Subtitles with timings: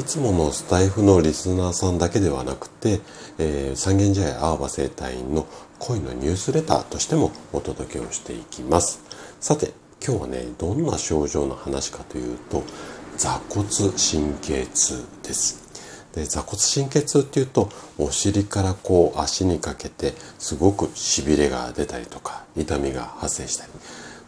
[0.00, 3.00] いつものスタイフのリスナーさんだけではなくて、
[3.38, 5.46] えー、三軒茶屋青葉生態院の
[5.78, 9.02] 恋のニュースレターとしてもお届けをしていきます。
[9.40, 12.62] さて、今日はね、どんな症状の話かというと、
[13.18, 15.60] 座骨神経痛です。
[16.14, 23.70] で座骨神経痛っていうとお尻からこう足にかけてすごくしびれが出たりとか痛みが発生したり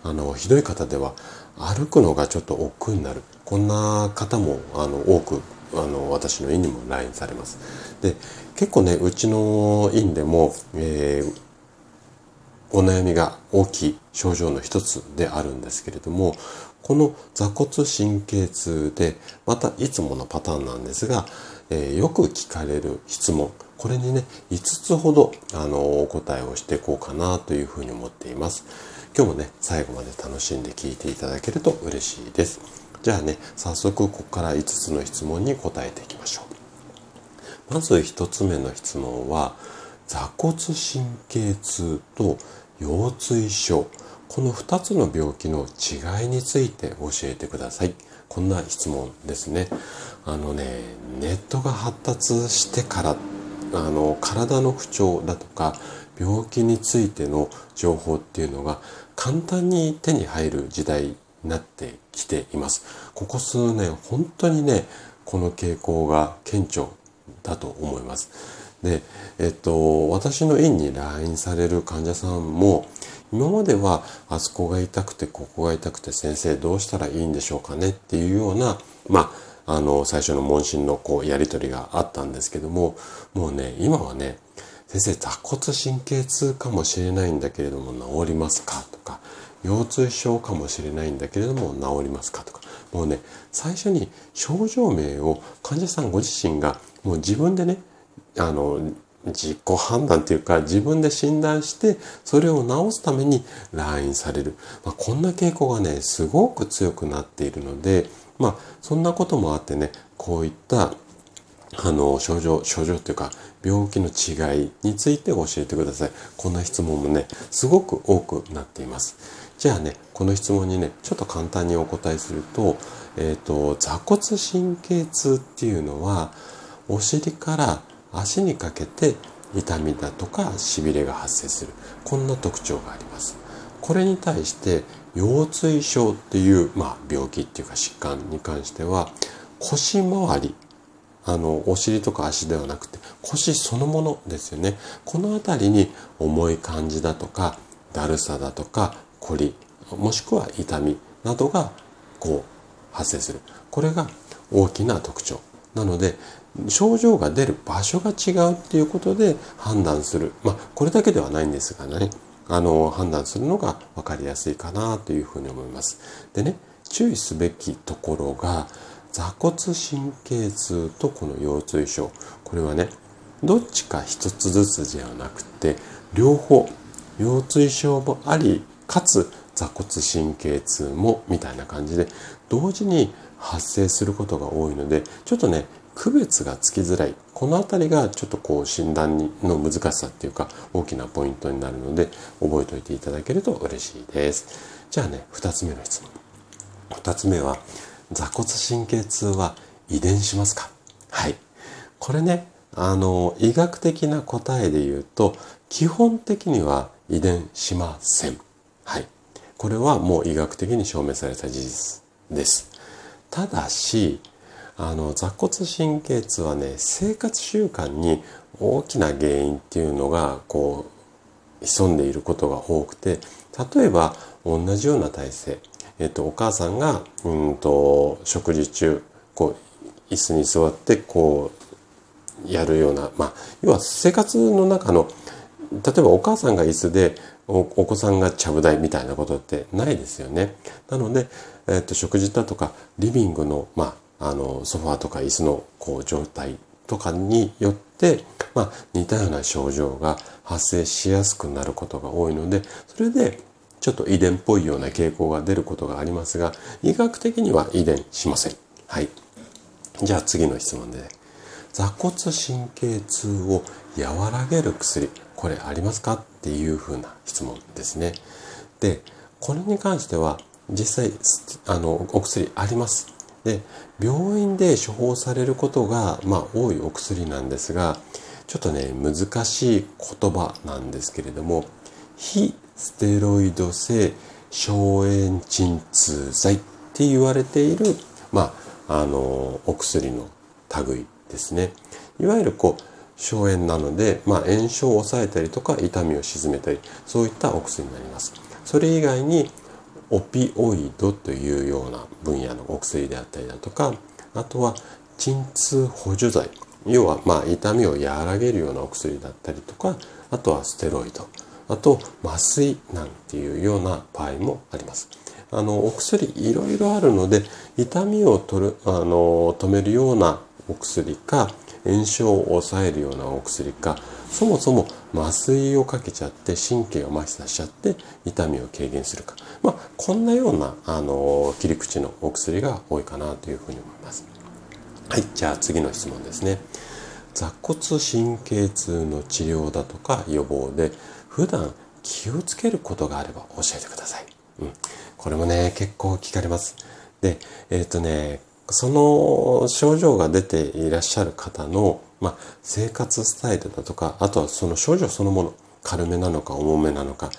[0.05, 1.13] あのひどい方では
[1.57, 5.43] 歩くのがちょっと億劫になるこんな方もあの多く
[5.75, 7.59] あの私の院にも来院されます。
[8.03, 8.17] で
[8.57, 16.37] 結構ねうちの院でも、えー、お悩みが大きい症状の一つであるんですけれども
[16.83, 21.27] この座骨神経痛でまたいつものパターンなんですが、
[21.71, 23.53] えー、よく聞かれる質問。
[23.79, 28.65] これにね5つほどあのお答えをしていこうかなというふうに思っています。
[29.17, 32.82] 今日もね最後まで楽しんで聞いていただけると嬉しいです。
[33.03, 36.43] じゃあね、早速ここから5つの質問に答えていきましょ
[37.71, 37.75] う。
[37.75, 39.57] まず1つ目の質問は、
[40.07, 42.39] 座骨神経痛と
[42.79, 43.87] 腰椎症。
[44.29, 47.95] この2つの病気の違いについて教えてください。
[48.29, 49.69] こんな質問ですね。
[50.25, 50.81] あのね、
[51.21, 53.17] ネットが発達してから、
[53.75, 55.75] あの、体の不調だとか、
[56.19, 58.81] 病気についての情報っていうのが
[59.17, 62.85] 簡単に手に入る時代なってきています。
[63.15, 64.85] ここ数年本当にね
[65.25, 66.87] この傾向が顕著
[67.43, 68.31] だと思います。
[68.83, 69.01] で、
[69.39, 72.89] えっと、私の院に来院される患者さんも
[73.33, 78.79] 今まではあそこが痛くてここが痛くて先生どうしたらいいんでしょうかねっていうような
[79.09, 79.33] ま
[79.67, 82.97] ああの最初の問診のこうやり取りがあったんですけども
[83.33, 84.39] もうね今はね
[84.89, 87.93] 先生座骨神経痛かもしれないんだけれども
[88.25, 89.21] 治りますかとか
[89.65, 92.61] 腰痛症かもしれないんだけれども治りますかとか。
[92.93, 97.79] もうね最初に症状名を患者さんご自身がもう自分でね
[98.39, 98.93] あの
[99.25, 108.07] 自己判断というか自分で診断してそれを治すために来院される、まあ、こんな傾向がねすごく強くなっているので
[108.39, 110.95] まあそんなこともあってねこういった
[111.79, 113.31] あの症状症状というか
[113.65, 122.77] 病気の違いについて教えてくださいこんな質問もねすごく多くなっていますじゃあね、この質問にね、ちょっと簡単にお答えすると、
[123.17, 126.33] えっ、ー、と、座骨神経痛っていうのは、
[126.89, 127.81] お尻から
[128.13, 129.15] 足にかけて
[129.55, 131.73] 痛みだとか痺れが発生する。
[132.03, 133.37] こんな特徴があります。
[133.81, 134.83] これに対して、
[135.15, 139.11] 腰椎症っていう、まあ、病気っていうか疾患に関しては、
[139.61, 140.57] 腰回り、
[141.25, 144.79] あの、お尻とか足ではなくて、腰そのものですよね。
[145.05, 147.59] この辺りに重い感じだとか、
[147.93, 149.55] だるさだとか、凝り
[149.97, 151.71] もしくは痛みなどが
[152.19, 153.41] こう発生する。
[153.71, 154.09] これが
[154.51, 155.41] 大きな特徴。
[155.75, 156.17] なので
[156.69, 160.33] 症状が出る場所が違うっていうことで判断する。
[160.43, 162.11] まあこれだけではないんですがね。
[162.49, 166.29] あの判断するのが分かりやすいかなというふうに思います。
[166.35, 166.57] でね
[166.89, 168.67] 注意すべきところが
[169.13, 172.11] 座骨神経痛とこの腰椎症。
[172.45, 172.89] これはね
[173.43, 175.77] どっちか一つずつではなくて
[176.15, 176.69] 両方
[177.19, 182.07] 腰椎症もありかつ座骨神経痛もみたいな感じで
[182.49, 187.15] 同時に発生することが多いのでちょっとね区別がつきづらい。
[187.35, 192.09] この辺りがちょっとこう診断の難しさっていうか大きなポイントになるので
[192.41, 194.87] 覚えておいていただけると嬉しいです。
[194.91, 196.11] じゃあね2つ目の質問。
[196.91, 197.59] 2つ目は
[198.11, 199.55] 座骨神経痛は
[199.91, 200.71] 遺伝しますか？
[201.11, 201.35] はい。
[201.99, 205.37] これねあの医学的な答えで言うと
[205.69, 208.39] 基本的には遺伝しません
[208.85, 209.07] はい。
[209.57, 212.71] これはもう医学的に証明された事実です。
[213.31, 214.21] ただし、
[214.77, 218.23] あの、座骨神経痛はね、生活習慣に
[218.59, 220.87] 大きな原因っていうのが、こ
[221.63, 223.21] う、潜んでいることが多くて、
[223.77, 225.59] 例えば、同じような体勢、
[226.01, 229.03] えっと、お母さんが、うんと、食事中、
[229.35, 229.55] こ
[230.11, 231.62] う、椅子に座って、こう、
[232.47, 235.09] やるような、まあ、要は生活の中の、
[235.71, 237.15] 例えばお母さんが椅子で
[237.49, 240.55] お子さんがちゃぶ台みたいなことってないですよね。
[240.89, 241.29] なので、
[241.67, 246.57] えっと、食事だとかリビングの,、まあ、あのソファーとか椅子のこう状態
[246.87, 248.25] とかによって、
[248.55, 253.41] まあ、似たような症状が発生しやすくなることが多いので、それで
[253.81, 256.53] ちょっと遺伝っぽいような傾向が出ることがありますが、
[256.83, 258.53] 医学的には遺伝しません。
[258.87, 259.09] はい。
[260.03, 261.09] じゃあ次の質問で、
[261.73, 263.63] 座骨神経痛を
[263.99, 268.13] 和らげる薬、これありますかっていうふうな質問ですね。
[268.81, 269.01] で、
[269.41, 270.39] これに関しては
[270.71, 271.13] 実際
[271.67, 273.09] あのお薬あります。
[273.45, 273.61] で、
[274.01, 277.97] 病院で処方されることがまあ多いお薬なんですが、
[278.47, 279.87] ちょっとね、難しい
[280.21, 281.65] 言葉なんですけれども、
[282.17, 284.13] 非ステロイド性
[284.51, 286.59] 消炎鎮痛剤っ
[286.93, 287.97] て言われている、
[288.31, 288.55] ま
[288.89, 290.29] あ、あの、お薬の
[290.87, 291.73] 類ですね。
[292.21, 292.83] いわゆるこう、
[293.17, 298.35] 消炎なので、まあ、炎症を抑えたりとか痛みを鎮めたりそういったお薬になります。
[298.65, 299.51] それ以外に
[300.11, 303.95] オピオイドというような分野のお薬であったりだとか
[304.35, 304.75] あとは
[305.19, 306.51] 鎮痛補助剤。
[306.85, 309.97] 要はまあ痛みを和らげるようなお薬だったりとか
[310.33, 311.29] あとはステロイド。
[311.69, 315.09] あと麻酔なんていうような場合もあります。
[315.53, 317.43] あのお薬いろいろあるので
[317.77, 321.51] 痛みを取るあの止めるようなお薬か
[321.85, 323.97] 炎症を抑えるようなお薬か
[324.31, 334.27] そもそも麻酔をかけちゃって神経を麻痺させちゃって痛みを軽減するか、まあ、こんなようなあの切り口のお薬が多いかなというふうに思います。
[335.09, 336.59] はい、じゃあ次の質問ですね。
[337.35, 340.93] 座骨神経痛の治療だとか予防で
[341.29, 344.27] 普段気をつけることがあれば教えてください。
[344.61, 344.73] うん、
[345.17, 346.77] これもね、結構聞かれます。
[347.21, 347.39] で、
[347.71, 357.31] えっ、ー、とね、その症状が出ていらっしゃる方の、まあ、生活スタイルだとか、あとはその症状そのもの、軽めなのか重めなのか、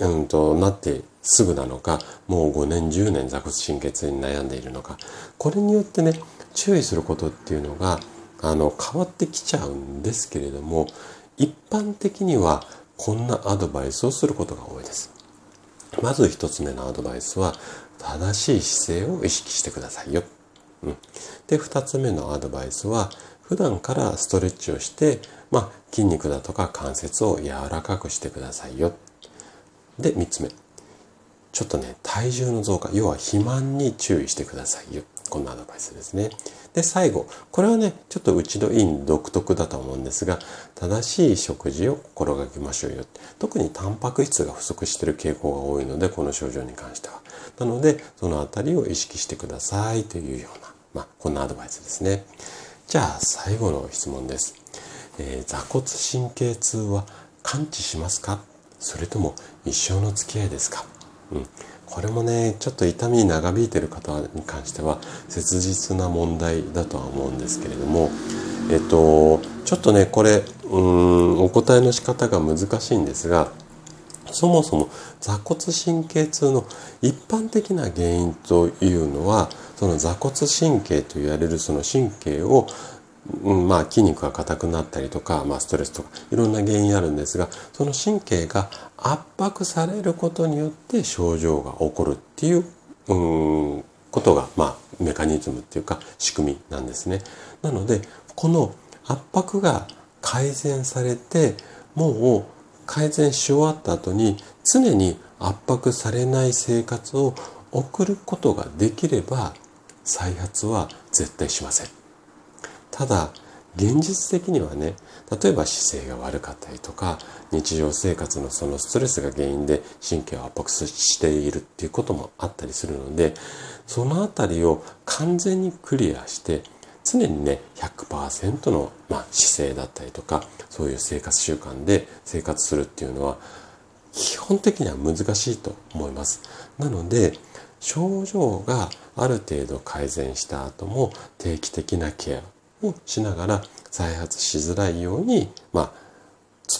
[0.00, 4.98] うんとなってすぐなのか、もう5年、10年座骨神経痛に悩んでいるのか、
[5.38, 6.20] これによってね、
[6.54, 8.00] 注意することっていうのが、
[8.42, 10.86] あの、変わってきちゃうんですけれども、
[11.36, 12.66] 一般的には
[12.96, 15.10] こんなアドバイスをすることが多いです。
[16.02, 17.54] まず一つ目のアドバイスは、
[17.98, 20.24] 正しい姿勢を意識してくださいよ。
[21.46, 23.10] で2つ目のアドバイスは
[23.42, 25.20] 普段からストレッチをして、
[25.50, 28.94] まあ、筋肉だとか関節を柔らかくしてくださいよ。
[29.98, 30.48] で3つ目
[31.52, 35.02] ちょっとね体重の増加要は肥満に注意してくださいよ。
[35.30, 36.30] こんなアドバイスですね。
[36.74, 37.26] で、最後。
[37.50, 40.38] これはね、ちょっとうちの院独特だと思うんですが、
[40.74, 43.04] 正しい食事を心がけましょうよ。
[43.38, 47.20] 特にタンパク質が不足してる傾向が多いので、この症状に関しては。
[47.58, 52.24] なので、そのあたりを意識してくださいというような、まあ、こんなアドバイスですね。
[52.86, 54.54] じゃあ、最後の質問です。
[55.18, 57.04] えー、座骨神経痛は
[57.42, 58.40] 完治しますか？
[58.78, 60.84] それとも一生の付き合いですか？
[61.32, 61.46] うん。
[61.86, 68.10] これもね、ちょっと痛みに長引いてる方に関しては切実な問題だとは思うんですけれども、
[68.70, 73.52] えっと、ちょっとね、これ、うん、お答えの仕方が難しいんですが、
[74.34, 74.88] そもそも
[75.20, 76.66] 座骨神経痛の
[77.00, 82.66] 一般的な原因というのはその座骨神経と言われるその神経を
[83.42, 92.64] まあ、筋肉が硬くなったりとか、まあ、ストレスとかいろんな原因あるんですがその神経が圧迫されることによって症状が起こるっていう
[93.08, 97.20] うんことが、まあ、メカニズムっていうか仕組みなんですね。
[97.62, 98.02] なので
[98.36, 98.74] この
[99.06, 99.88] 圧迫が
[100.20, 101.54] 改善されて
[101.94, 102.44] もう
[102.86, 107.34] 改善し終わった後に常に圧迫されない生活を
[107.72, 109.54] 送ることができれば
[110.04, 111.88] 再発は絶対しません。
[112.90, 113.32] ただ
[113.76, 114.94] 現実的にはね
[115.42, 117.18] 例えば姿勢が悪かったりとか
[117.50, 123.34] 日常生活のそのストレスが原因で神経を圧迫しているっていうこともあったりするので
[123.86, 126.62] そのあたりを完全にクリアして
[127.04, 133.36] 常にね100%の、まあ、姿勢だったりとかそういう生活習慣で生活するっていうのは
[134.12, 136.40] 基本的には難しいと思います。
[136.78, 137.38] なので
[137.80, 145.92] 症状がある程度改善した後も定期的なケアをしながら再発しづらいように、まあ、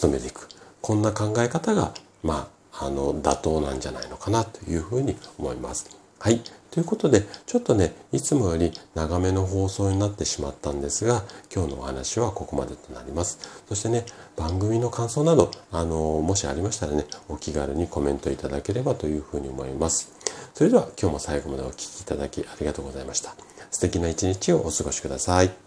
[0.01, 0.49] 努めていく。
[0.81, 6.04] こんな考え方が、まあ、あの、妥当なんじゃないのかなというふうに思います。
[6.19, 6.41] はい。
[6.71, 13.39] ということで、ちょっとね、いつもより長めの放送になってしまったんですが、今日のお話はここまでとなります。
[13.69, 14.05] そしてね、
[14.35, 20.11] 番組の感想など、あの、もしありましたらね、お気軽にコメントいただければというふうに思います。
[20.53, 23.35] それでは今日も最後までお聴きいただきありがとうございました。
[23.71, 25.64] 素敵な一日をお過ごしください。